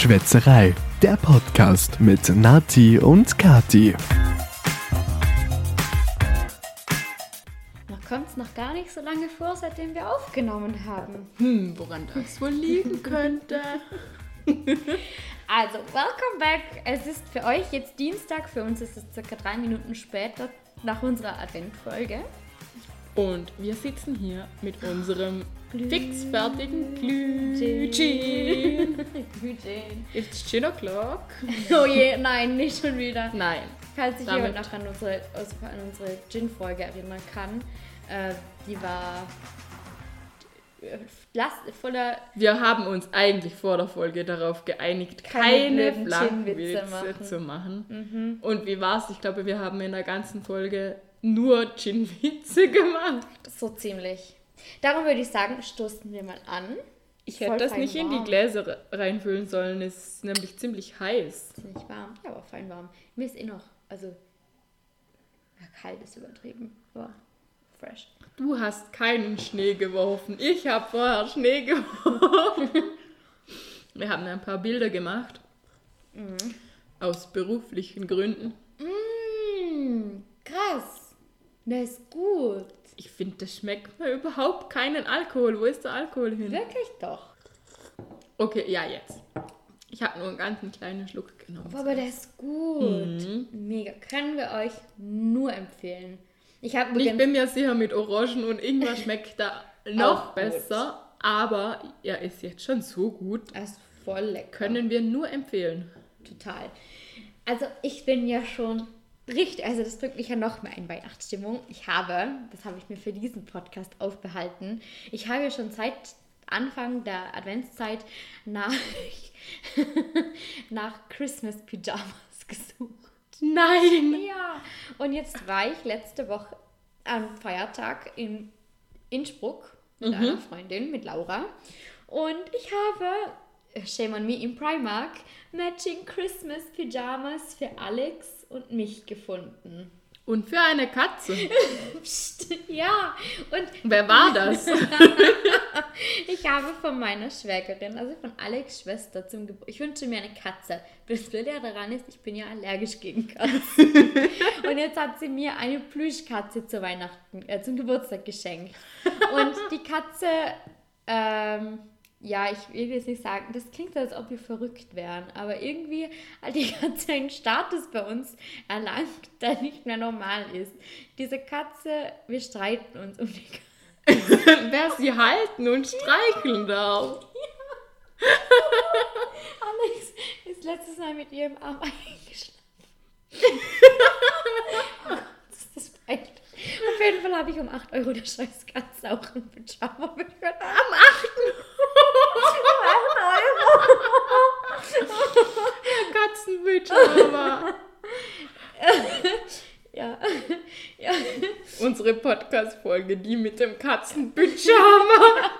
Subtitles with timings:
[0.00, 3.94] Schwätzerei, der Podcast mit Nati und Kati.
[7.86, 11.28] Noch kommt es noch gar nicht so lange vor, seitdem wir aufgenommen haben.
[11.36, 13.60] Hm, woran das wohl liegen könnte.
[15.46, 16.80] Also, welcome back.
[16.86, 20.48] Es ist für euch jetzt Dienstag, für uns ist es circa drei Minuten später
[20.82, 22.20] nach unserer Adventfolge.
[23.16, 27.90] Und wir sitzen hier mit unserem fixfertigen Glühgin.
[29.40, 30.06] Glühgin.
[30.12, 31.22] It's Gin o'clock.
[31.72, 33.30] Oh je, nein, nicht schon wieder.
[33.34, 33.62] Nein.
[33.96, 37.60] Falls sich Damit- jemand noch an unsere, also an unsere Gin-Folge erinnern kann,
[38.08, 38.34] äh,
[38.66, 39.26] die war
[40.82, 40.98] äh,
[41.34, 47.14] last, voller Wir haben uns eigentlich vor der Folge darauf geeinigt, Keine keine Flachwitze machen.
[47.18, 47.24] Mhm.
[47.24, 48.38] zu machen.
[48.42, 49.10] Und wie war's?
[49.10, 53.26] Ich glaube, wir haben in der ganzen Folge nur Gin-Witze gemacht.
[53.58, 54.36] so ziemlich.
[54.80, 56.76] Darum würde ich sagen, stoßen wir mal an.
[57.24, 58.24] Ich hätte das nicht in die warm.
[58.24, 59.82] Gläser re- reinfüllen sollen.
[59.82, 61.52] Es ist nämlich ziemlich heiß.
[61.62, 62.88] Nicht warm, ja, aber fein warm.
[63.14, 67.10] Mir ist eh noch, also ja, kalt ist übertrieben, aber
[67.78, 68.08] fresh.
[68.36, 70.36] Du hast keinen Schnee geworfen.
[70.40, 72.70] Ich habe vorher Schnee geworfen.
[73.94, 75.40] Wir haben ein paar Bilder gemacht.
[76.98, 78.54] Aus beruflichen Gründen.
[78.78, 81.14] Mmh, krass.
[81.66, 82.66] Das ist gut.
[83.00, 85.58] Ich finde, das schmeckt mir überhaupt keinen Alkohol.
[85.58, 86.52] Wo ist der Alkohol hin?
[86.52, 87.30] Wirklich doch.
[88.36, 89.20] Okay, ja, jetzt.
[89.88, 91.74] Ich habe nur einen ganz kleinen Schluck genommen.
[91.74, 93.26] Aber der ist gut.
[93.52, 93.92] Mega.
[94.06, 96.18] Können wir euch nur empfehlen.
[96.60, 100.34] Ich Ich bin mir sicher, mit Orangen und Ingwer schmeckt er noch Auch gut.
[100.34, 101.10] besser.
[101.20, 103.44] Aber er ist jetzt schon so gut.
[103.54, 104.50] er ist voll lecker.
[104.58, 105.90] Können wir nur empfehlen.
[106.22, 106.70] Total.
[107.46, 108.86] Also ich bin ja schon
[109.34, 111.60] richtig, also das bringt mich ja noch mehr in Weihnachtsstimmung.
[111.68, 116.14] Ich habe, das habe ich mir für diesen Podcast aufbehalten, ich habe ja schon seit
[116.46, 118.04] Anfang der Adventszeit
[118.44, 118.72] nach,
[120.70, 122.02] nach Christmas Pyjamas
[122.48, 123.10] gesucht.
[123.40, 124.20] Nein!
[124.26, 124.60] Ja,
[124.98, 126.56] und jetzt war ich letzte Woche
[127.04, 128.52] am Feiertag in
[129.08, 131.46] Innsbruck mit einer Freundin, mit Laura.
[132.06, 133.32] Und ich habe,
[133.74, 135.12] äh, shame on me, im Primark
[135.52, 139.90] Matching Christmas Pyjamas für Alex und mich gefunden.
[140.26, 141.34] Und für eine Katze.
[142.02, 143.16] Psst, ja,
[143.50, 144.66] und Wer war das?
[146.28, 150.34] ich habe von meiner Schwägerin, also von Alex Schwester zum Geburtstag, ich wünsche mir eine
[150.34, 150.80] Katze.
[151.08, 153.92] Das Blöde daran ist, ich bin ja allergisch gegen Katzen.
[154.68, 158.76] Und jetzt hat sie mir eine Plüschkatze zu Weihnachten, äh, zum Geburtstag geschenkt.
[159.04, 160.26] Und die Katze,
[161.08, 161.80] ähm,
[162.22, 165.62] ja, ich will jetzt nicht sagen, das klingt so, als ob wir verrückt wären, aber
[165.62, 166.08] irgendwie
[166.42, 168.36] hat die Katze einen Status bei uns
[168.68, 170.72] erlangt, der nicht mehr normal ist.
[171.16, 173.70] Diese Katze, wir streiten uns um die Katze.
[174.70, 177.26] Wer sie halten und streicheln darf.
[179.60, 180.12] Alex
[180.44, 182.60] ist letztes Mal mit ihrem Arm eingeschlafen.
[185.48, 186.28] das ist das peinlich.
[186.60, 190.36] Auf jeden Fall habe ich um 8 Euro der scheiß Katze auch ein Pyjama bekommen.
[190.42, 191.28] Am 8.
[196.12, 197.74] Katzenpyjama.
[199.92, 200.16] Ja.
[200.98, 201.10] ja.
[201.80, 205.50] Unsere Podcast-Folge, die mit dem Katzenpyjama.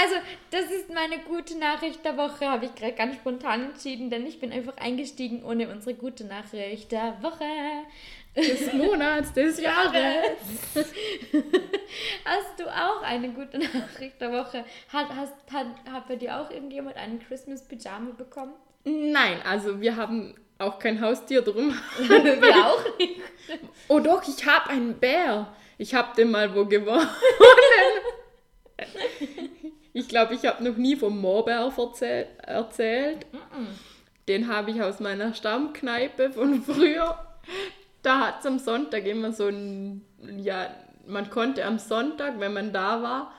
[0.00, 0.14] Also,
[0.50, 4.38] das ist meine gute Nachricht der Woche, habe ich gerade ganz spontan entschieden, denn ich
[4.38, 7.44] bin einfach eingestiegen ohne unsere gute Nachricht der Woche.
[8.34, 10.38] Des Monats, des Jahres.
[12.24, 14.64] Hast du auch eine gute Nachricht der Woche?
[14.90, 18.54] Hat, hast, hat, hat bei dir auch irgendjemand einen Christmas Pyjama bekommen?
[18.84, 21.74] Nein, also wir haben auch kein Haustier drum.
[21.98, 23.20] Wir auch nicht.
[23.88, 25.52] Oh doch, ich habe einen Bär.
[25.76, 27.08] Ich habe den mal wo gewonnen.
[29.92, 31.70] Ich glaube, ich habe noch nie vom Moorbär
[32.46, 33.26] erzählt.
[34.28, 37.18] Den habe ich aus meiner Stammkneipe von früher.
[38.02, 40.02] Da hat es am Sonntag immer so ein,
[40.38, 40.68] ja,
[41.06, 43.32] man konnte am Sonntag, wenn man da war,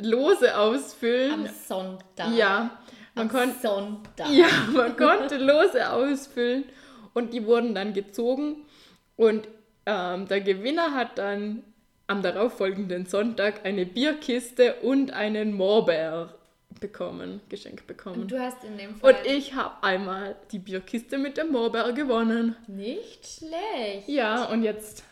[0.00, 1.32] Lose ausfüllen.
[1.32, 2.32] Am Sonntag.
[2.34, 2.70] ja,
[3.14, 4.30] man Am konnte Sonntag.
[4.30, 6.64] ja, man konnte Lose ausfüllen
[7.12, 8.64] und die wurden dann gezogen
[9.16, 9.48] und
[9.86, 11.62] ähm, der Gewinner hat dann
[12.06, 16.34] am darauffolgenden Sonntag eine Bierkiste und einen Moorbär
[16.78, 18.22] bekommen, geschenkt bekommen.
[18.22, 21.92] Und du hast in dem Fall Und ich habe einmal die Bierkiste mit dem Moorbär
[21.92, 22.56] gewonnen.
[22.68, 24.08] nicht schlecht.
[24.08, 25.02] Ja, und jetzt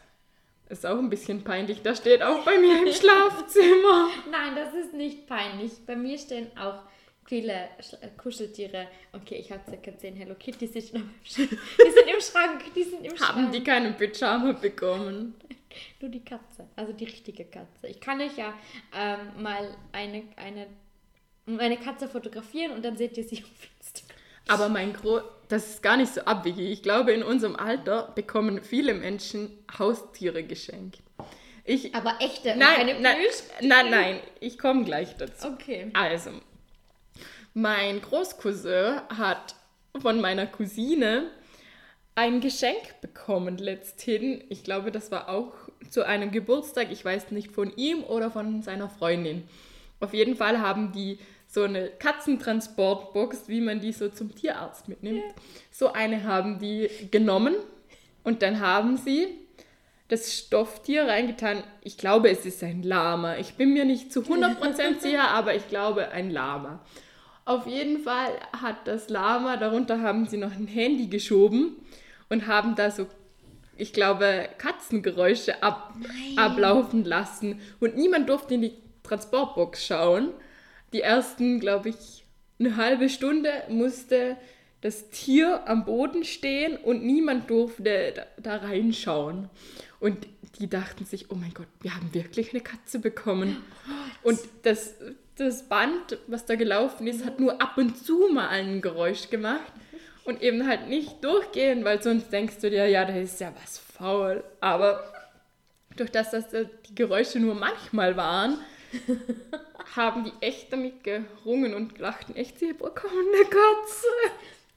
[0.68, 1.82] ist auch ein bisschen peinlich.
[1.82, 4.08] Das steht auch bei mir im Schlafzimmer.
[4.30, 5.72] Nein, das ist nicht peinlich.
[5.86, 6.82] Bei mir stehen auch
[7.24, 8.86] viele äh, Kuscheltiere.
[9.12, 10.70] Okay, ich habe circa 10 Hello Kitties.
[10.72, 12.74] Die sind im Sch- die sind im Schrank.
[12.74, 13.34] Die sind im Schrank.
[13.34, 15.34] Haben die keinen Pyjama bekommen?
[16.00, 17.86] Nur die Katze, also die richtige Katze.
[17.88, 18.54] Ich kann euch ja
[18.96, 20.66] ähm, mal eine, eine,
[21.58, 24.16] eine Katze fotografieren und dann seht ihr sie auf Instagram.
[24.48, 26.70] Aber mein Gro das ist gar nicht so abwegig.
[26.70, 31.00] Ich glaube, in unserem Alter bekommen viele Menschen Haustiere geschenkt.
[31.64, 33.16] Ich, Aber echte, und nein, keine nein,
[33.60, 35.48] nein, nein, ich komme gleich dazu.
[35.48, 35.90] Okay.
[35.94, 36.30] Also,
[37.54, 39.54] mein Großcousin hat
[40.00, 41.30] von meiner Cousine
[42.14, 44.44] ein Geschenk bekommen letzthin.
[44.48, 45.52] Ich glaube, das war auch
[45.90, 46.90] zu einem Geburtstag.
[46.90, 49.46] Ich weiß nicht von ihm oder von seiner Freundin.
[50.00, 51.18] Auf jeden Fall haben die
[51.48, 55.24] so eine Katzentransportbox, wie man die so zum Tierarzt mitnimmt.
[55.72, 57.56] So eine haben die genommen
[58.22, 59.28] und dann haben sie
[60.08, 61.62] das Stofftier reingetan.
[61.82, 63.36] Ich glaube, es ist ein Lama.
[63.36, 66.80] Ich bin mir nicht zu 100% sicher, aber ich glaube ein Lama.
[67.46, 68.28] Auf jeden Fall
[68.60, 71.76] hat das Lama, darunter haben sie noch ein Handy geschoben
[72.28, 73.06] und haben da so,
[73.78, 75.94] ich glaube, Katzengeräusche ab,
[76.36, 77.58] ablaufen lassen.
[77.80, 80.28] Und niemand durfte in die Transportbox schauen.
[80.92, 82.24] Die ersten, glaube ich,
[82.58, 84.36] eine halbe Stunde musste
[84.80, 89.50] das Tier am Boden stehen und niemand durfte da, da reinschauen.
[90.00, 90.28] Und
[90.60, 93.56] die dachten sich, oh mein Gott, wir haben wirklich eine Katze bekommen.
[94.22, 94.94] Und das,
[95.36, 99.72] das Band, was da gelaufen ist, hat nur ab und zu mal ein Geräusch gemacht.
[100.24, 103.78] Und eben halt nicht durchgehen, weil sonst denkst du dir, ja, da ist ja was
[103.78, 104.44] faul.
[104.60, 105.02] Aber
[105.96, 108.58] durch das, dass da die Geräusche nur manchmal waren,
[109.96, 114.06] haben die echt damit gerungen und dachten echt, sie bekommen eine Katze.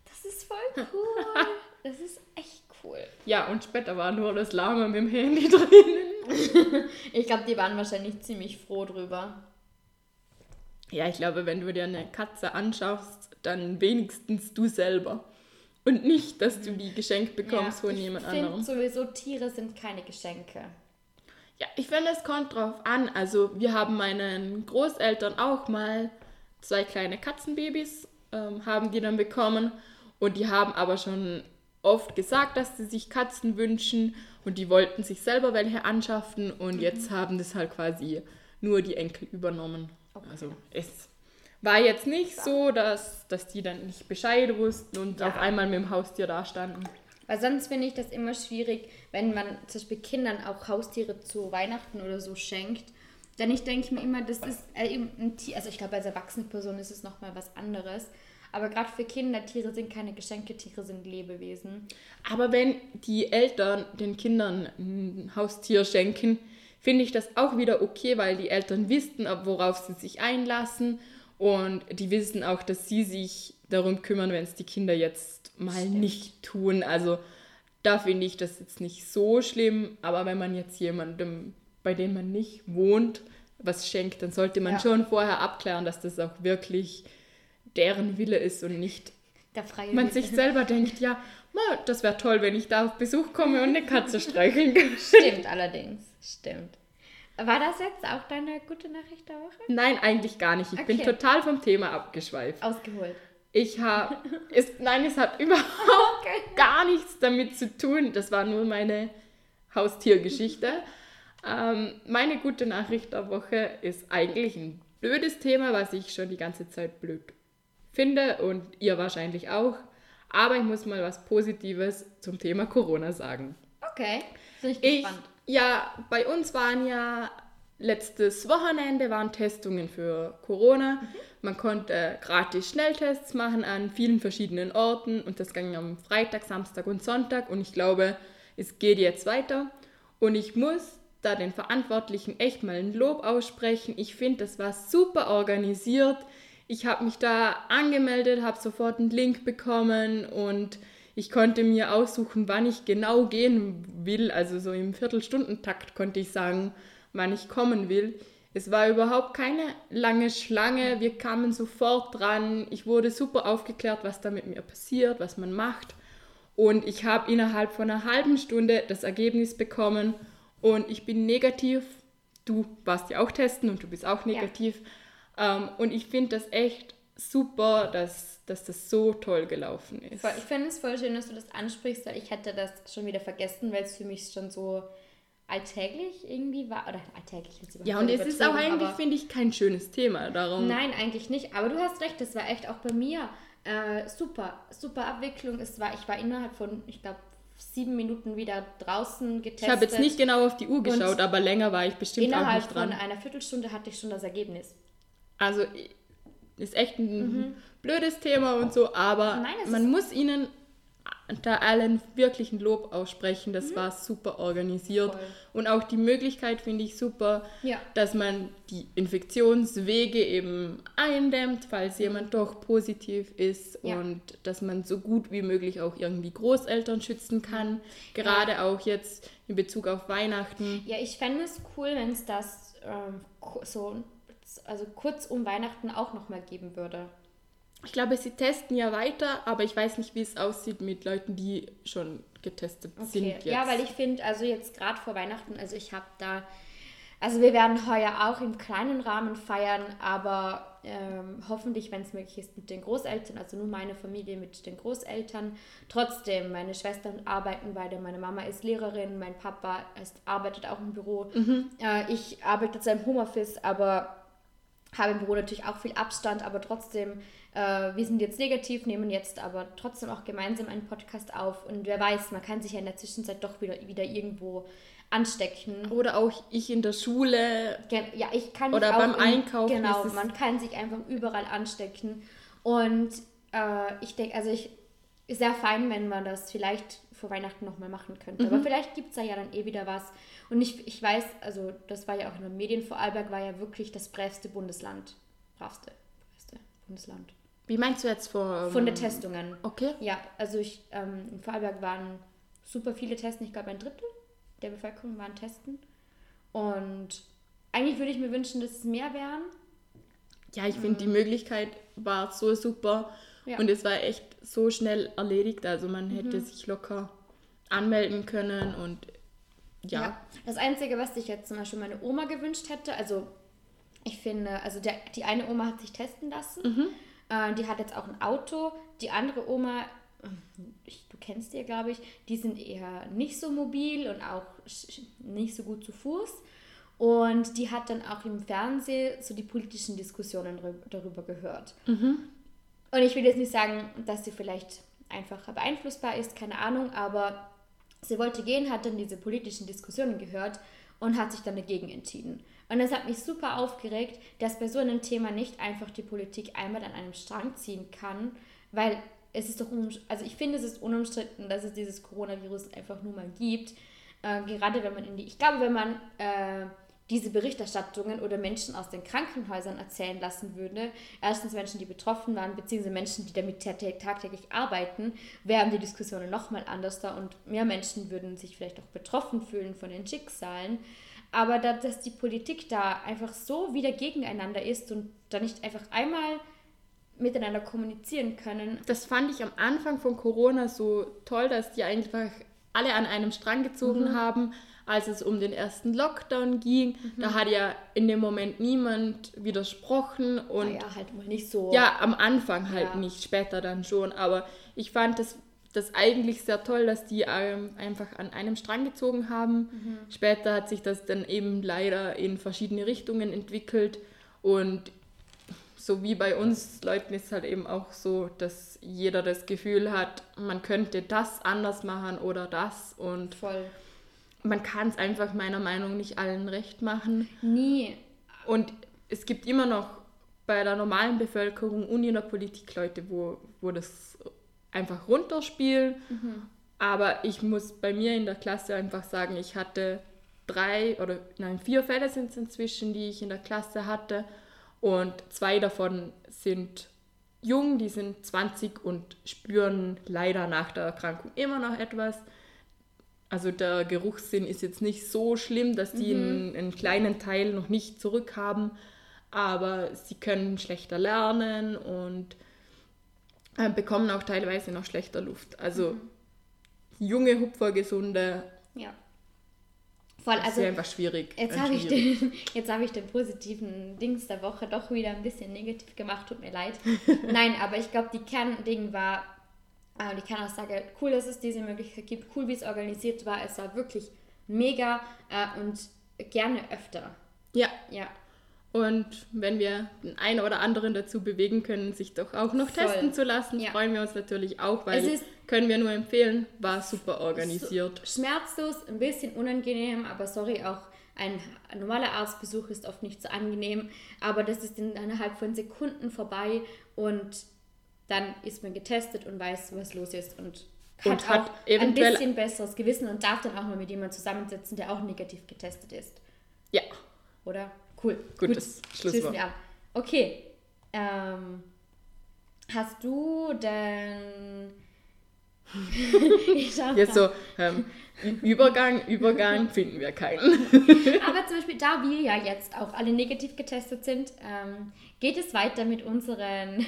[0.06, 1.46] Das ist voll cool.
[1.84, 3.00] Das ist echt cool.
[3.26, 6.90] Ja, und später war nur das Lama mit dem Handy drinnen.
[7.14, 9.44] Ich glaube, die waren wahrscheinlich ziemlich froh drüber.
[10.92, 15.24] Ja, ich glaube, wenn du dir eine Katze anschaust, dann wenigstens du selber.
[15.84, 18.62] Und nicht, dass du die geschenkt bekommst von jemand anderem.
[18.62, 20.66] sowieso, Tiere sind keine Geschenke.
[21.62, 23.10] Ja, ich finde, es kommt drauf an.
[23.14, 26.10] Also, wir haben meinen Großeltern auch mal
[26.62, 29.72] zwei kleine Katzenbabys, ähm, haben die dann bekommen.
[30.18, 31.44] Und die haben aber schon
[31.84, 34.16] oft gesagt, dass sie sich Katzen wünschen.
[34.44, 36.50] Und die wollten sich selber welche anschaffen.
[36.52, 38.24] Und jetzt haben das halt quasi
[38.60, 39.90] nur die Enkel übernommen.
[40.32, 41.10] Also, es
[41.62, 45.28] war jetzt nicht so, dass, dass die dann nicht Bescheid wussten und Ja.
[45.28, 46.86] auf einmal mit dem Haustier da standen.
[47.32, 51.50] Weil sonst finde ich das immer schwierig, wenn man zum Beispiel Kindern auch Haustiere zu
[51.50, 52.84] Weihnachten oder so schenkt.
[53.40, 55.56] Denn ich denke mir immer, das ist äh, eben ein Tier.
[55.56, 58.08] Also ich glaube, als erwachsene Person ist es nochmal was anderes.
[58.52, 61.88] Aber gerade für Kinder, Tiere sind keine Geschenke, Tiere sind Lebewesen.
[62.30, 62.76] Aber wenn
[63.06, 66.38] die Eltern den Kindern ein Haustier schenken,
[66.82, 71.00] finde ich das auch wieder okay, weil die Eltern wissen, worauf sie sich einlassen
[71.42, 75.86] und die wissen auch, dass sie sich darum kümmern, wenn es die Kinder jetzt mal
[75.90, 76.84] nicht tun.
[76.84, 77.18] Also
[77.82, 82.14] da finde ich das jetzt nicht so schlimm, aber wenn man jetzt jemandem, bei dem
[82.14, 83.22] man nicht wohnt,
[83.58, 84.80] was schenkt, dann sollte man Ja.
[84.80, 87.06] schon vorher abklären, dass das auch wirklich
[87.76, 89.12] deren Wille ist und nicht
[89.94, 90.12] man Wille.
[90.14, 91.20] sich selber denkt, ja,
[91.54, 94.92] ma, das wäre toll, wenn ich da auf Besuch komme und eine Katze streicheln kann.
[95.00, 96.04] Stimmt allerdings.
[96.22, 96.78] Stimmt.
[97.38, 99.58] War das jetzt auch deine gute Nachricht der Woche?
[99.68, 100.72] Nein, eigentlich gar nicht.
[100.74, 101.06] Ich bin Okay.
[101.12, 102.62] total vom Thema abgeschweift.
[102.64, 103.16] Ausgeholt.
[103.54, 104.18] Ich habe,
[104.80, 105.66] nein, es hat überhaupt
[106.56, 108.14] gar nichts damit zu tun.
[108.14, 109.10] Das war nur meine
[109.76, 110.72] Haustiergeschichte.
[111.46, 116.38] ähm, meine gute Nachricht der Woche ist eigentlich ein blödes Thema, was ich schon die
[116.38, 117.24] ganze Zeit blöd
[117.92, 119.78] finde und ihr wahrscheinlich auch.
[120.30, 123.56] Aber ich muss mal was Positives zum Thema Corona sagen.
[123.92, 124.22] Okay.
[124.62, 125.24] Bin ich Ich, gespannt.
[125.46, 127.30] Ja, bei uns waren ja
[127.82, 131.02] letztes Wochenende waren Testungen für Corona.
[131.42, 136.88] Man konnte gratis Schnelltests machen an vielen verschiedenen Orten und das ging am Freitag, Samstag
[136.88, 138.16] und Sonntag und ich glaube,
[138.56, 139.72] es geht jetzt weiter
[140.20, 143.94] und ich muss da den Verantwortlichen echt mal ein Lob aussprechen.
[143.98, 146.18] Ich finde, das war super organisiert.
[146.68, 150.80] Ich habe mich da angemeldet, habe sofort einen Link bekommen und
[151.16, 154.32] ich konnte mir aussuchen, wann ich genau gehen will.
[154.32, 156.74] Also so im Viertelstundentakt konnte ich sagen,
[157.14, 158.20] wann ich kommen will.
[158.54, 161.00] Es war überhaupt keine lange Schlange.
[161.00, 162.68] Wir kamen sofort dran.
[162.70, 165.96] Ich wurde super aufgeklärt, was da mit mir passiert, was man macht.
[166.56, 170.14] Und ich habe innerhalb von einer halben Stunde das Ergebnis bekommen
[170.60, 171.84] und ich bin negativ.
[172.46, 174.82] Du warst ja auch testen und du bist auch negativ.
[175.38, 180.22] Ähm, und ich finde das echt super, dass, dass das so toll gelaufen ist.
[180.22, 183.06] Voll- Ich finde es voll schön, dass du das ansprichst, weil ich hätte das schon
[183.06, 184.84] wieder vergessen, weil es für mich schon so
[185.48, 186.88] alltäglich irgendwie war.
[186.88, 190.32] Oder alltäglich jetzt Ja, und es ist auch eigentlich, finde ich, kein schönes Thema.
[190.32, 190.68] Darum.
[190.68, 191.54] Nein, eigentlich nicht.
[191.56, 193.30] Aber du hast recht, das war echt auch bei mir
[193.64, 194.60] äh, super.
[194.70, 195.60] Super Abwicklung.
[195.60, 197.20] Es war, ich war innerhalb von, ich glaube,
[197.58, 199.68] sieben Minuten wieder draußen getestet.
[199.68, 202.40] ich habe jetzt nicht genau auf die Uhr geschaut, aber länger war ich bestimmt auch
[202.40, 202.94] Innerhalb nicht von dran.
[203.00, 204.74] einer Viertelstunde hatte ich schon das Ergebnis.
[205.38, 205.66] Also,
[206.62, 209.42] ist echt ein blödes Thema und so, aber Mhm.
[209.44, 210.48] Nein, man muss ihnen
[211.44, 213.54] da allen wirklich ein Lob aussprechen.
[213.54, 215.14] Das war super organisiert.
[215.14, 215.18] Mhm.
[215.18, 215.28] Voll.
[215.54, 217.78] Und auch die Möglichkeit finde ich super, Ja.
[217.94, 224.00] dass man die Infektionswege eben eindämmt, falls jemand doch positiv ist Ja.
[224.00, 227.80] und dass man so gut wie möglich auch irgendwie Großeltern schützen kann.
[228.14, 230.84] Gerade auch jetzt in Bezug auf Weihnachten.
[230.86, 233.64] Ja, ich fände es cool, wenn es das ähm, ku-
[234.56, 237.10] so, also kurz um Weihnachten auch nochmal geben würde.
[237.84, 241.36] Ich glaube, sie testen ja weiter, aber ich weiß nicht, wie es aussieht mit Leuten,
[241.36, 243.24] die schon getestet sind.
[243.24, 243.34] Okay.
[243.34, 243.46] Jetzt.
[243.46, 246.44] Ja, weil ich finde, also jetzt gerade vor Weihnachten, also ich habe da,
[247.20, 252.38] also wir werden heuer auch im kleinen Rahmen feiern, aber ähm, hoffentlich, wenn es möglich
[252.38, 255.56] ist, mit den Großeltern, also nur meine Familie mit den Großeltern.
[255.90, 260.94] Trotzdem, meine Schwestern arbeiten beide, meine Mama ist Lehrerin, mein Papa ist, arbeitet auch im
[260.94, 261.32] Büro.
[261.82, 264.21] Äh, ich arbeite zwar im Homeoffice, aber
[264.98, 267.22] habe im Büro natürlich auch viel Abstand, aber trotzdem,
[267.54, 271.86] äh, wir sind jetzt negativ, nehmen jetzt aber trotzdem auch gemeinsam einen Podcast auf und
[271.86, 274.66] wer weiß, man kann sich ja in der Zwischenzeit doch wieder, wieder irgendwo
[275.10, 275.92] anstecken.
[275.92, 277.80] Oder auch ich in der Schule.
[277.90, 282.24] Gen- Ja, ich kann Oder beim im- Einkaufen Genau, man kann sich einfach überall anstecken
[282.64, 283.10] und
[283.54, 284.70] äh, ich denke, also ich
[285.28, 288.44] ist sehr fein, wenn man das vielleicht vor Weihnachten nochmal machen könnte.
[288.44, 288.54] Mhm.
[288.54, 290.02] Aber vielleicht gibt es da ja dann eh wieder was.
[290.50, 293.60] Und ich, ich weiß, also das war ja auch in den Medien, Vorarlberg war ja
[293.60, 295.16] wirklich das bravste Bundesland.
[295.58, 295.92] Bravste,
[296.32, 297.34] bravste Bundesland.
[297.68, 298.72] Wie meinst du jetzt von.
[298.72, 299.56] Von den Testungen.
[299.62, 299.94] Okay.
[300.00, 302.20] Ja, also ich, ähm, in Vorarlberg waren
[302.66, 303.46] super viele Testen.
[303.46, 304.08] Ich glaube, ein Drittel
[304.62, 305.80] der Bevölkerung waren testen.
[306.52, 307.24] Und
[307.72, 309.44] eigentlich würde ich mir wünschen, dass es mehr wären.
[310.54, 313.12] Ja, ich finde, die Möglichkeit war so super
[313.46, 313.58] Ja.
[313.60, 315.66] und es war echt so schnell erledigt.
[315.66, 317.10] Also man hätte sich locker
[317.70, 319.00] anmelden können und
[319.84, 320.16] ja.
[320.46, 323.26] Das Einzige, was sich jetzt zum Beispiel meine Oma gewünscht hätte, also
[324.04, 326.62] ich finde, also der, die eine Oma hat sich testen lassen.
[327.30, 328.72] Äh, die hat jetzt auch ein Auto.
[329.00, 329.86] Die andere Oma,
[330.86, 334.44] ich, du kennst die ja, glaube ich, die sind eher nicht so mobil und auch
[335.20, 336.30] nicht so gut zu Fuß.
[336.98, 341.74] Und die hat dann auch im Fernsehen so die politischen Diskussionen rü- darüber gehört.
[342.92, 347.50] Und ich will jetzt nicht sagen, dass sie vielleicht einfacher beeinflussbar ist, keine Ahnung, aber
[348.02, 350.60] sie wollte gehen, hat dann diese politischen Diskussionen gehört
[351.00, 352.44] und hat sich dann dagegen entschieden.
[352.70, 356.52] Und das hat mich super aufgeregt, dass bei so einem Thema nicht einfach die Politik
[356.58, 358.32] einmal an einem Strang ziehen kann,
[358.72, 358.98] weil
[359.34, 359.68] es ist doch,
[360.08, 363.74] also ich finde, es ist unumstritten, dass es dieses Coronavirus einfach nur mal gibt.
[364.22, 366.66] Äh, gerade wenn man in die, ich glaube, wenn man äh,
[367.12, 370.92] diese Berichterstattungen oder Menschen aus den Krankenhäusern erzählen lassen würde,
[371.22, 375.14] erstens Menschen, die betroffen waren, beziehungsweise Menschen, die damit tä- tagtäglich arbeiten,
[375.44, 379.76] wären die Diskussionen nochmal anders da und mehr Menschen würden sich vielleicht auch betroffen fühlen
[379.76, 380.80] von den Schicksalen.
[381.34, 385.82] Aber da, dass die Politik da einfach so wieder gegeneinander ist und da nicht einfach
[385.92, 386.40] einmal
[387.18, 392.32] miteinander kommunizieren können, Das fand ich am Anfang von Corona so toll, dass die einfach
[392.74, 394.16] alle an einem Strang gezogen Mhm.
[394.16, 394.54] haben,
[394.86, 396.96] als es um den ersten Lockdown ging.
[397.02, 397.22] Mhm.
[397.22, 401.72] Da hat ja in dem Moment niemand widersprochen und naja, halt mal nicht so.
[401.74, 402.96] Ja, am Anfang halt Ja.
[402.96, 404.12] nicht, später dann schon.
[404.12, 404.46] Aber
[404.76, 405.38] ich fand das,
[405.74, 409.70] das eigentlich sehr toll, dass die ähm, einfach an einem Strang gezogen haben.
[409.72, 409.98] Mhm.
[410.10, 414.00] Später hat sich das dann eben leider in verschiedene Richtungen entwickelt.
[414.42, 414.92] Und
[415.78, 420.24] so wie bei uns Leuten ist halt eben auch so, dass jeder das Gefühl hat,
[420.38, 422.94] man könnte das anders machen oder das.
[422.98, 423.66] Und voll.
[424.44, 427.30] Man kann es einfach meiner Meinung nach nicht allen recht machen.
[427.42, 427.96] Nie.
[428.46, 428.74] Und
[429.10, 429.90] es gibt immer noch
[430.46, 434.18] bei der normalen Bevölkerung und in der Politik Leute, wo, wo das
[434.72, 435.96] einfach runterspielen.
[436.80, 440.00] Aber ich muss bei mir in der Klasse einfach sagen, ich hatte
[440.48, 444.26] drei oder nein, vier Fälle sind es inzwischen, die ich in der Klasse hatte.
[444.80, 446.90] Und zwei davon sind
[447.42, 452.18] jung, die sind 20 und spüren leider nach der Erkrankung immer noch etwas.
[453.32, 457.70] Also der Geruchssinn ist jetzt nicht so schlimm, dass die einen, einen kleinen Teil noch
[457.70, 458.72] nicht zurückhaben,
[459.32, 462.36] aber sie können schlechter lernen und
[463.58, 465.58] äh, bekommen auch teilweise noch schlechter Luft.
[465.62, 465.96] Also
[467.00, 468.44] junge, hupfergesunde,
[468.76, 468.94] Ja.
[470.26, 471.34] Voll, das also ist einfach schwierig.
[471.38, 475.12] Jetzt äh, habe ich, den, jetzt hab ich den positiven Dings der Woche doch wieder
[475.12, 476.74] ein bisschen negativ gemacht, tut mir leid.
[477.32, 479.24] Nein, aber ich glaube, die Kernding war,
[480.02, 483.58] äh, die Kernaussage, cool, dass es diese Möglichkeit gibt, cool, wie es organisiert war, es
[483.58, 484.12] war wirklich
[484.48, 485.80] mega äh, und
[486.32, 487.16] gerne öfter.
[487.54, 488.08] Ja, Ja,
[488.74, 492.86] und wenn wir den einen oder anderen dazu bewegen können, sich doch auch noch Voll.
[492.86, 493.72] testen zu lassen, Ja.
[493.72, 498.02] freuen wir uns natürlich auch, weil Es ist- können wir nur empfehlen, war super organisiert.
[498.06, 500.80] So, schmerzlos, ein bisschen unangenehm, aber sorry auch
[501.16, 501.38] ein
[501.78, 503.90] normaler Arztbesuch ist oft nicht so angenehm,
[504.22, 506.62] aber das ist innerhalb von Sekunden vorbei
[506.96, 507.44] und
[508.12, 510.66] dann ist man getestet und weiß, was los ist und
[510.98, 514.12] hat, Und hat auch ein bisschen besseres Gewissen und darf dann auch mal mit jemandem
[514.12, 516.22] zusammensitzen, der auch negativ getestet ist.
[516.72, 516.82] Ja.
[517.46, 517.72] Oder?
[518.04, 518.24] Cool.
[518.38, 519.12] Gutes Schlusswort.
[519.12, 519.54] schließen wir ab.
[519.94, 520.44] Okay.
[520.94, 521.64] Ähm,
[522.72, 524.74] hast du denn.
[526.96, 527.86] Jetzt so, ähm,
[528.42, 530.40] Übergang, Übergang finden wir keinen.
[531.26, 534.92] Aber zum Beispiel, da wir ja jetzt auch alle negativ getestet sind, ähm,
[535.22, 536.86] geht es weiter mit unseren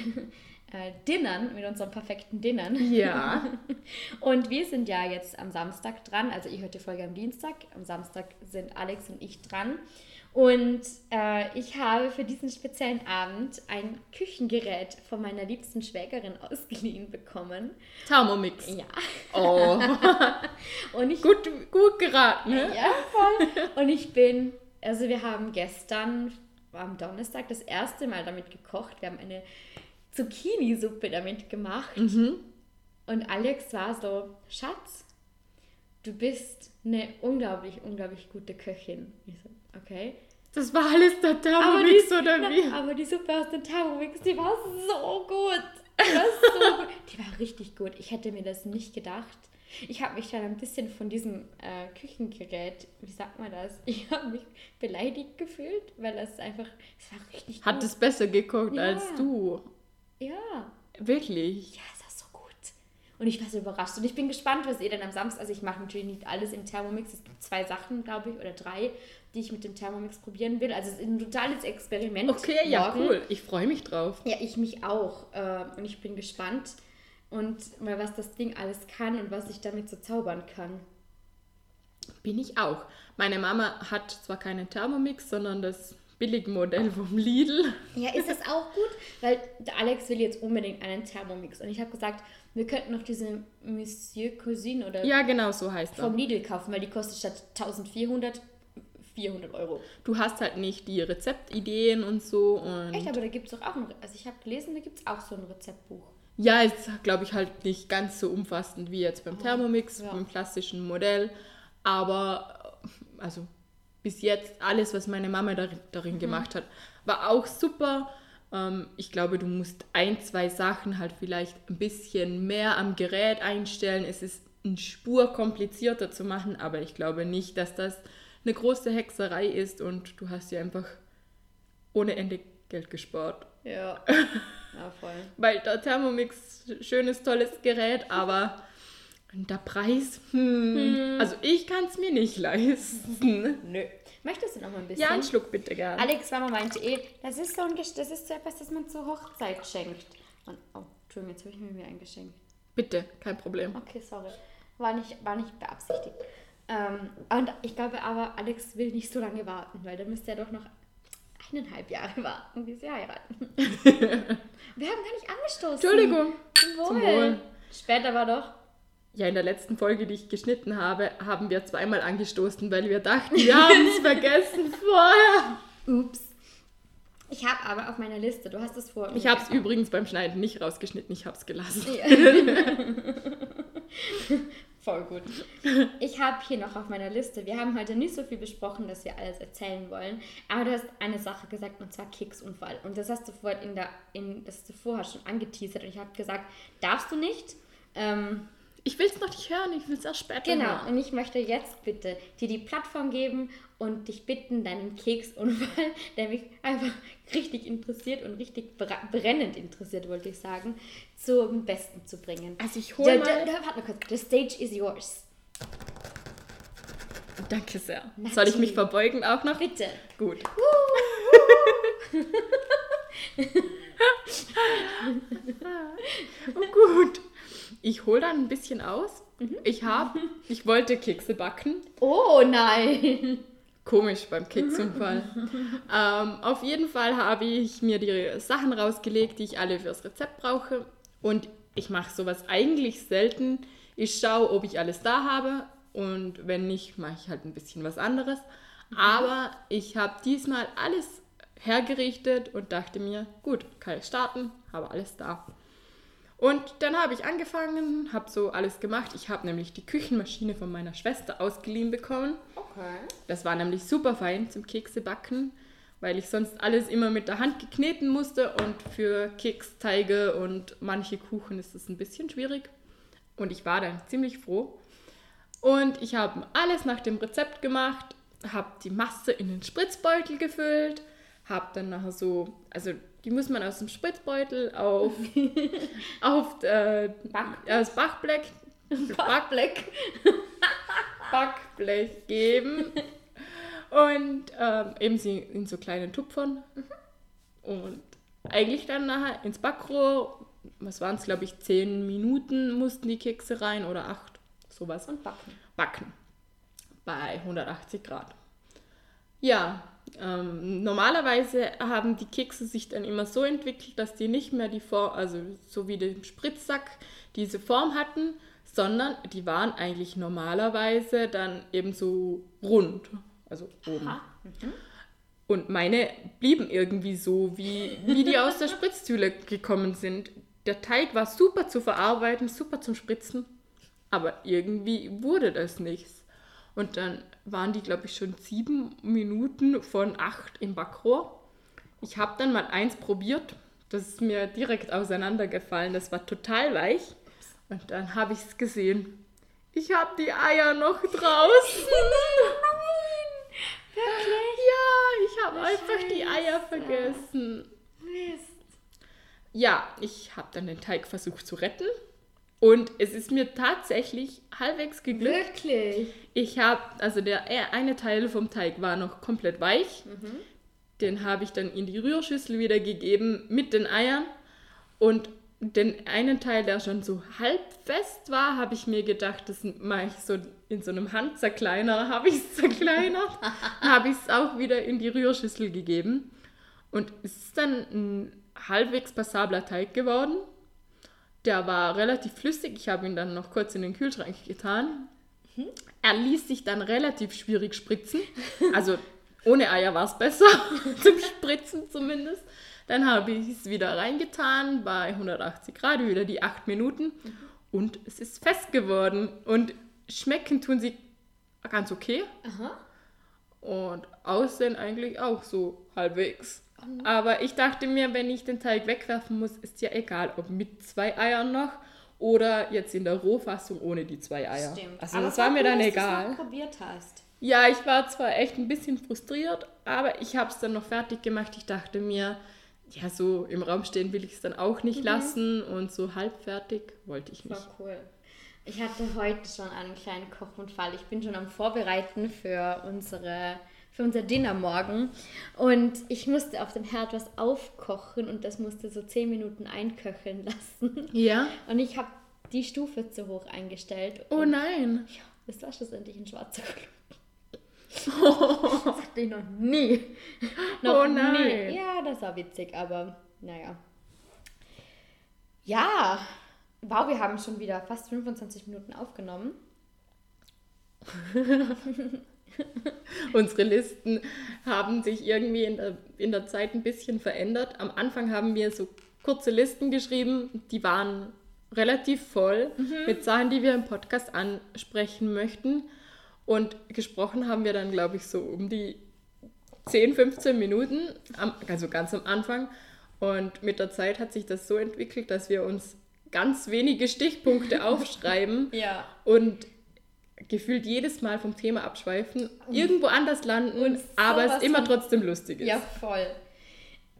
[0.74, 2.76] äh, Dinnern, mit unseren perfekten Dinnern.
[2.92, 3.44] Ja.
[4.20, 7.54] Und wir sind ja jetzt am Samstag dran, also ich heute Folge am Dienstag.
[7.74, 9.78] Am Samstag sind Alex und ich dran.
[10.32, 10.80] Und
[11.12, 17.70] äh, ich habe für diesen speziellen Abend ein Küchengerät von meiner liebsten Schwägerin ausgeliehen bekommen.
[18.08, 18.68] Thermomix.
[18.68, 18.84] Ja.
[19.32, 19.80] Oh,
[20.98, 22.74] Und ich gut, gut geraten, ne?
[22.74, 23.48] Ja, voll.
[23.76, 24.52] Und ich bin,
[24.82, 26.32] also wir haben gestern
[26.72, 29.00] am Donnerstag das erste Mal damit gekocht.
[29.00, 29.40] Wir haben eine
[30.14, 31.96] Zucchini-Suppe damit gemacht.
[31.96, 35.04] Und Alex war so, Schatz,
[36.04, 39.12] du bist eine unglaublich, unglaublich gute Köchin.
[39.26, 40.14] Ich so, okay.
[40.54, 42.62] Das war alles der Thermomix oder wie?
[42.72, 45.64] aber die Suppe aus dem Thermomix, die war so gut.
[46.00, 46.88] Die war so gut.
[47.12, 47.92] Die war richtig gut.
[47.98, 49.38] Ich hätte mir das nicht gedacht.
[49.88, 53.72] Ich habe mich dann ein bisschen von diesem äh, Küchengerät, wie sagt man das?
[53.86, 54.42] Ich habe mich
[54.78, 56.68] beleidigt gefühlt, weil das einfach,
[57.00, 57.82] es war richtig Hat gut.
[57.84, 58.82] es besser gekocht Ja.
[58.82, 59.60] als du.
[60.28, 61.76] Ja, Wirklich.
[61.76, 62.50] ja, es war so gut.
[63.18, 63.96] Und ich war so überrascht.
[63.98, 66.52] Und ich bin gespannt, was ihr dann am Samstag, also ich mache natürlich nicht alles
[66.52, 67.12] im Thermomix.
[67.12, 68.90] Es gibt zwei Sachen, glaube ich, oder drei,
[69.34, 70.72] die ich mit dem Thermomix probieren will.
[70.72, 72.30] Also es ist ein totales Experiment.
[72.30, 73.00] Okay, ja, morgen.
[73.00, 73.22] cool.
[73.28, 74.20] Ich freue mich drauf.
[74.24, 75.32] Ja, ich mich auch.
[75.32, 76.74] Äh, und ich bin gespannt.
[77.30, 80.78] Und mal, was das Ding alles kann und was ich damit so zaubern kann.
[82.22, 82.84] Bin ich auch.
[83.16, 87.72] Meine Mama hat zwar keinen Thermomix, sondern das Billigmodell vom Lidl.
[87.96, 88.90] Ja, ist das auch gut?
[89.20, 91.60] Weil der Alex will jetzt unbedingt einen Thermomix.
[91.60, 92.22] Und ich habe gesagt,
[92.54, 96.04] wir könnten noch diese Monsieur Cuisine oder Ja, genau so heißt er.
[96.04, 98.40] vom Lidl kaufen, weil die kostet statt 1400
[99.14, 99.80] 400 Euro.
[100.02, 102.58] Du hast halt nicht die Rezeptideen und so.
[102.58, 104.98] Und Echt, aber da gibt es doch auch ein, also ich habe gelesen, da gibt
[104.98, 106.02] es auch so ein Rezeptbuch.
[106.36, 110.10] Ja, ist, glaube ich, halt nicht ganz so umfassend wie jetzt beim Thermomix, Ja.
[110.12, 111.30] beim klassischen Modell.
[111.84, 112.78] Aber,
[113.18, 113.46] also,
[114.04, 116.64] bis jetzt alles, was meine Mama darin, darin gemacht hat,
[117.04, 118.10] war auch super.
[118.52, 123.42] Ähm, ich glaube, du musst ein, zwei Sachen halt vielleicht ein bisschen mehr am Gerät
[123.42, 124.04] einstellen.
[124.04, 127.98] Es ist eine Spur komplizierter zu machen, aber ich glaube nicht, dass das
[128.44, 130.86] eine große Hexerei ist und du hast ja einfach
[131.94, 133.46] ohne Ende Geld gespart.
[133.64, 134.04] Ja.
[134.08, 135.14] ja, voll.
[135.38, 138.62] Weil der Thermomix, schönes, tolles Gerät, aber
[139.34, 143.58] der Preis, hm, also ich kann es mir nicht leisten.
[143.72, 143.84] Nö.
[144.22, 145.02] Möchtest du noch mal ein bisschen?
[145.02, 145.98] Ja, einen Schluck bitte gern.
[145.98, 148.88] Alex Mama meinte eh, das ist so ein Gesch- das ist so etwas, das man
[148.88, 150.06] zur Hochzeit schenkt.
[150.46, 152.32] Und, oh, Entschuldigung, jetzt habe ich mir ein Geschenk.
[152.74, 153.74] Bitte, kein Problem.
[153.76, 154.30] Okay, sorry.
[154.78, 156.14] War nicht, war nicht beabsichtigt.
[156.68, 160.44] Ähm, und ich glaube aber, Alex will nicht so lange warten, weil dann müsste er
[160.44, 160.64] doch noch
[161.52, 163.36] eineinhalb Jahre warten, bis sie heiraten.
[163.56, 165.72] Wir haben gar nicht angestoßen.
[165.74, 166.32] Entschuldigung.
[166.54, 166.86] Zum Wohl.
[166.86, 167.40] Zum Wohl.
[167.70, 168.54] Später war doch.
[169.16, 172.98] Ja, in der letzten Folge, die ich geschnitten habe, haben wir zweimal angestoßen, weil wir
[172.98, 175.58] dachten, wir haben es vergessen vorher.
[175.86, 176.20] Ups.
[177.30, 179.10] Ich habe aber auf meiner Liste, du hast es vor.
[179.14, 181.84] Ich habe es übrigens beim Schneiden nicht rausgeschnitten, ich habe es gelassen.
[184.82, 185.22] Voll gut.
[185.98, 189.04] Ich habe hier noch auf meiner Liste, wir haben heute nicht so viel besprochen, dass
[189.04, 192.78] wir alles erzählen wollen, aber du hast eine Sache gesagt und zwar Keksunfall.
[192.84, 195.88] Und das hast du vorher in der, in, das hast du vorher schon angeteasert und
[195.88, 196.44] ich habe gesagt,
[196.80, 197.56] darfst du nicht.
[197.94, 198.48] Ähm,
[198.86, 200.88] Ich will es noch nicht hören, ich will es erst später genau, hören.
[200.88, 205.86] und ich möchte jetzt bitte dir die Plattform geben und dich bitten, deinen Keksunfall,
[206.18, 206.92] der mich einfach
[207.32, 210.78] richtig interessiert und richtig brennend interessiert, wollte ich sagen,
[211.16, 212.58] zum Besten zu bringen.
[212.60, 213.46] Also ich hole da, mal...
[213.46, 214.06] da, warte mal kurz.
[214.10, 215.24] The stage is yours.
[217.48, 218.12] Danke sehr.
[218.18, 218.34] Nati.
[218.34, 219.58] Soll ich mich verbeugen auch noch?
[219.58, 219.88] Bitte.
[220.18, 220.40] Gut.
[226.54, 227.20] oh, gut.
[227.84, 229.22] Ich hole dann ein bisschen aus.
[229.62, 230.18] Ich habe,
[230.48, 231.82] ich wollte Kekse backen.
[232.00, 233.40] Oh nein.
[233.84, 235.22] Komisch beim Keksunfall.
[235.94, 240.40] ähm, auf jeden Fall habe ich mir die Sachen rausgelegt, die ich alle fürs Rezept
[240.40, 240.86] brauche.
[241.20, 243.58] Und ich mache sowas eigentlich selten.
[243.96, 245.64] Ich schaue, ob ich alles da habe.
[245.92, 248.38] Und wenn nicht, mache ich halt ein bisschen was anderes.
[248.96, 251.06] Aber ich habe diesmal alles
[251.60, 255.44] hergerichtet und dachte mir, gut, kann ich starten, habe alles da.
[256.36, 259.12] Und dann habe ich angefangen, habe so alles gemacht.
[259.14, 262.34] Ich habe nämlich die Küchenmaschine von meiner Schwester ausgeliehen bekommen.
[262.56, 262.96] Okay.
[263.28, 265.52] Das war nämlich super fein zum Keksebacken,
[266.00, 271.18] weil ich sonst alles immer mit der Hand gekneten musste und für Keksteige und manche
[271.18, 272.68] Kuchen ist es ein bisschen schwierig.
[273.36, 274.78] Und ich war dann ziemlich froh.
[275.60, 278.14] Und ich habe alles nach dem Rezept gemacht,
[278.52, 281.00] habe die Masse in den Spritzbeutel gefüllt,
[281.46, 282.92] habe dann nachher so, also
[283.24, 285.12] die muss man aus dem Spritzbeutel auf,
[286.20, 288.42] auf äh, Back- das Backblech,
[289.16, 289.84] Backblech.
[291.30, 292.92] Backblech geben
[293.90, 296.62] und ähm, eben sie in so kleinen Tupfern
[297.62, 298.02] und
[298.50, 300.46] eigentlich dann nachher ins Backrohr,
[300.80, 305.08] was waren es, glaube ich, zehn Minuten mussten die Kekse rein oder acht, sowas.
[305.08, 305.52] Und backen.
[305.76, 306.12] backen
[307.04, 308.34] bei 180 Grad.
[309.40, 309.82] Ja,
[310.18, 314.80] ähm, normalerweise haben die Kekse sich dann immer so entwickelt, dass die nicht mehr die
[314.80, 316.90] Form, also so wie den Spritzsack,
[317.36, 323.08] diese Form hatten, sondern die waren eigentlich normalerweise dann eben so rund,
[323.48, 324.06] also oben.
[324.06, 324.20] Aha.
[325.46, 330.30] Und meine blieben irgendwie so, wie, wie die aus der Spritztüle gekommen sind.
[330.66, 333.44] Der Teig war super zu verarbeiten, super zum Spritzen,
[334.10, 336.23] aber irgendwie wurde das nichts.
[336.74, 341.40] Und dann waren die, glaube ich, schon sieben Minuten von acht im Backrohr.
[342.00, 343.56] Ich habe dann mal eins probiert.
[343.90, 345.92] Das ist mir direkt auseinandergefallen.
[345.92, 347.14] Das war total weich.
[347.68, 349.24] Und dann habe ich es gesehen.
[349.72, 351.84] Ich habe die Eier noch draußen.
[353.96, 357.70] Ja, ich habe einfach die Eier vergessen.
[358.00, 358.54] Mist.
[359.52, 361.86] Ja, ich habe dann den Teig versucht zu retten.
[362.64, 365.64] Und es ist mir tatsächlich halbwegs geglückt.
[365.66, 366.08] Wirklich?
[366.32, 370.04] Ich habe, also der eine Teil vom Teig war noch komplett weich.
[371.02, 374.24] Den habe ich dann in die Rührschüssel wieder gegeben mit den Eiern.
[374.98, 375.28] Und
[375.60, 380.06] den einen Teil, der schon so halb fest war, habe ich mir gedacht, das mache
[380.06, 380.38] ich so
[380.70, 383.40] in so einem Handzerkleiner, habe ich es zerkleinert.
[383.82, 386.30] habe ich es auch wieder in die Rührschüssel gegeben.
[386.90, 388.32] Und es ist dann ein
[388.68, 390.38] halbwegs passabler Teig geworden.
[391.44, 392.74] Der war relativ flüssig.
[392.76, 395.08] Ich habe ihn dann noch kurz in den Kühlschrank getan.
[396.02, 398.20] Er ließ sich dann relativ schwierig spritzen.
[398.72, 398.98] Also
[399.44, 400.46] ohne Eier war es besser,
[401.02, 402.42] zum Spritzen zumindest.
[402.86, 407.12] Dann habe ich es wieder reingetan bei 180 Grad, wieder die 8 Minuten.
[407.70, 409.28] Und es ist fest geworden.
[409.44, 409.74] Und
[410.08, 410.96] schmecken tun sie
[411.70, 412.24] ganz okay.
[412.46, 412.78] Aha.
[413.60, 416.62] Und aussehen eigentlich auch so halbwegs.
[417.04, 420.82] Aber ich dachte mir, wenn ich den Teig wegwerfen muss, ist ja egal, ob mit
[420.82, 421.72] zwei Eiern noch
[422.18, 424.72] oder jetzt in der Rohfassung ohne die zwei Eier.
[424.76, 425.00] Stimmt.
[425.02, 426.28] Also Aber das war mir dann du's egal.
[426.28, 427.22] mal probiert hast.
[427.40, 431.22] Ja, ich war zwar echt ein bisschen frustriert, aber ich habe es dann noch fertig
[431.22, 431.52] gemacht.
[431.56, 432.38] Ich dachte mir,
[432.88, 436.82] ja, so im Raum stehen will ich es dann auch nicht lassen und so halbfertig
[437.06, 437.60] wollte ich nicht.
[437.60, 437.96] War cool.
[438.64, 440.94] Ich hatte heute schon einen kleinen Kochunfall.
[440.94, 443.56] Ich bin schon am Vorbereiten für unsere
[443.94, 445.10] für unser Dinner morgen
[445.56, 450.44] und ich musste auf dem Herd was aufkochen und das musste so 10 Minuten einköcheln
[450.44, 451.08] lassen.
[451.12, 451.46] Ja?
[451.68, 452.08] Und ich habe
[452.52, 454.26] die Stufe zu hoch eingestellt.
[454.30, 455.06] Oh nein.
[455.08, 456.90] Ja, das war schlussendlich ein schwarzer Klumpen.
[457.88, 458.06] Das
[458.96, 460.00] hatte ich noch nie.
[460.82, 461.68] noch Oh nein.
[461.68, 461.76] nie.
[461.76, 463.76] Ja, das war witzig, aber naja.
[465.62, 466.18] Ja,
[466.82, 469.52] wow, wir haben schon wieder fast 25 Minuten aufgenommen.
[473.32, 474.20] Unsere Listen
[474.64, 477.80] haben sich irgendwie in der, in der Zeit ein bisschen verändert.
[477.80, 478.88] Am Anfang haben wir so
[479.22, 481.32] kurze Listen geschrieben, die waren
[481.72, 482.70] relativ voll
[483.06, 485.82] mit Sachen, die wir im Podcast ansprechen möchten.
[486.46, 488.96] Und gesprochen haben wir dann, glaube ich, so um die
[489.86, 491.00] 10, 15 Minuten,
[491.68, 492.68] also ganz am Anfang.
[493.18, 495.96] Und mit der Zeit hat sich das so entwickelt, dass wir uns
[496.30, 499.06] ganz wenige Stichpunkte aufschreiben Ja.
[499.24, 499.66] und
[500.48, 505.60] gefühlt jedes Mal vom Thema abschweifen, irgendwo anders landen, Und aber es immer trotzdem lustig
[505.60, 505.68] ist.
[505.68, 506.26] Ja, voll.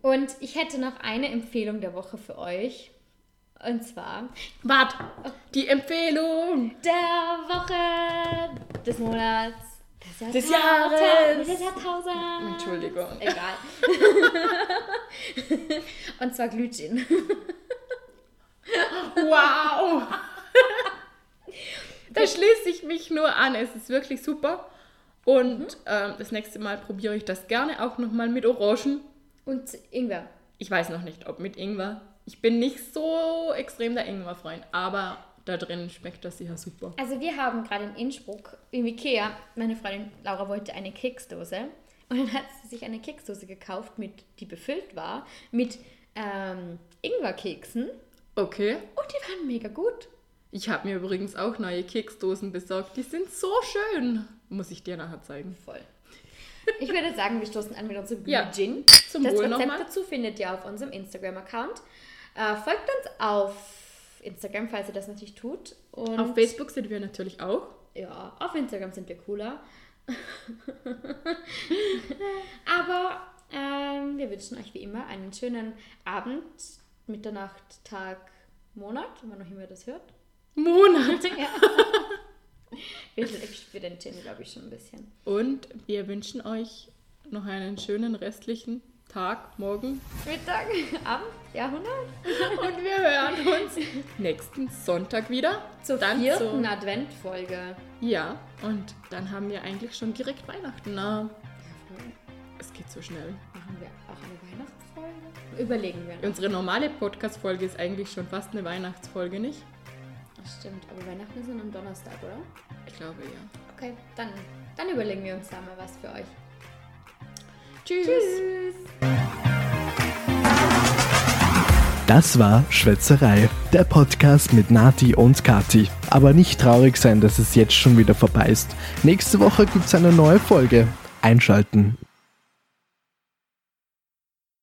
[0.02, 2.90] Und ich hätte noch eine Empfehlung der Woche für euch.
[3.66, 4.28] Und zwar
[4.62, 4.94] Wart,
[5.54, 6.74] die Empfehlung.
[6.84, 6.92] der
[7.48, 9.56] Woche, des Monats,
[10.20, 11.00] des, Des Jahres.
[11.46, 12.52] Des Jahrtausends.
[12.52, 13.06] Entschuldigung.
[13.20, 13.54] Egal.
[16.20, 17.06] Und zwar Glühgin.
[19.16, 20.02] Wow.
[22.14, 23.54] da schließe ich mich nur an.
[23.54, 24.66] Es ist wirklich super.
[25.24, 29.00] Und ähm, das nächste Mal probiere ich das gerne auch nochmal mit Orangen.
[29.44, 30.28] Und Ingwer.
[30.58, 32.00] Ich weiß noch nicht, ob mit Ingwer.
[32.26, 36.92] Ich bin nicht so extrem der Ingwer-Freund, aber da drin schmeckt das sicher super.
[36.98, 41.68] Also wir haben gerade in Innsbruck im Ikea, meine Freundin Laura wollte eine Keksdose
[42.08, 45.78] und dann hat sie sich eine Keksdose gekauft, mit, die befüllt war mit
[46.14, 47.90] ähm, Ingwerkeksen
[48.36, 48.76] Okay.
[48.96, 50.08] und mega gut.
[50.54, 52.96] Ich habe mir übrigens auch neue Keksdosen besorgt.
[52.96, 54.24] Die sind so schön.
[54.48, 55.56] Muss ich dir nachher zeigen.
[55.64, 55.80] Voll.
[56.78, 58.84] Ich würde sagen, wir stoßen an mit unserem Ja, Gin.
[59.10, 61.82] zum das Wohl Rezept dazu findet ihr auf unserem Instagram-Account.
[62.36, 63.56] Äh, folgt uns auf
[64.22, 65.74] Instagram, falls ihr das natürlich tut.
[65.90, 67.66] Und Auf Facebook sind wir natürlich auch.
[67.96, 69.60] Ja, auf Instagram sind wir cooler.
[72.78, 75.72] Aber ähm, wir wünschen euch wie immer einen schönen
[76.04, 76.44] Abend,
[77.08, 78.18] Mitternacht, Tag,
[78.76, 80.13] Monat, wann auch immer ihr das hört.
[80.54, 81.24] Monat.
[81.38, 81.48] ja.
[83.14, 85.10] Wir für den Gin, glaube ich, schon ein bisschen.
[85.24, 86.88] Und wir wünschen euch
[87.30, 90.00] noch einen schönen restlichen Tag, morgen.
[90.24, 90.66] Mittag,
[91.04, 92.06] Abend, Jahrhundert.
[92.24, 93.76] Und wir hören uns
[94.18, 95.62] nächsten Sonntag wieder.
[95.84, 97.76] Zur Dann vierten zur- Adventfolge.
[98.00, 100.94] Ja, und dann haben wir eigentlich schon direkt Weihnachten.
[100.94, 101.30] Na,
[102.58, 103.34] es geht so schnell.
[103.52, 105.62] Machen wir auch eine Weihnachtsfolge?
[105.62, 106.22] Überlegen wir noch.
[106.24, 109.62] Unsere normale Podcast-Folge ist eigentlich schon fast eine Weihnachtsfolge, nicht?
[110.44, 112.36] Das stimmt, aber Weihnachten ist dann am Donnerstag, oder?
[112.86, 113.30] Ich glaube ja.
[113.76, 114.28] Okay, dann,
[114.76, 116.26] dann überlegen wir uns da mal was für euch.
[117.86, 118.06] Tschüss.
[118.06, 118.74] Tschüss!
[122.06, 125.88] Das war Schwätzerei, der Podcast mit Nati und Kati.
[126.10, 128.76] Aber nicht traurig sein, dass es jetzt schon wieder vorbei ist.
[129.02, 130.86] Nächste Woche gibt's eine neue Folge.
[131.22, 131.96] Einschalten.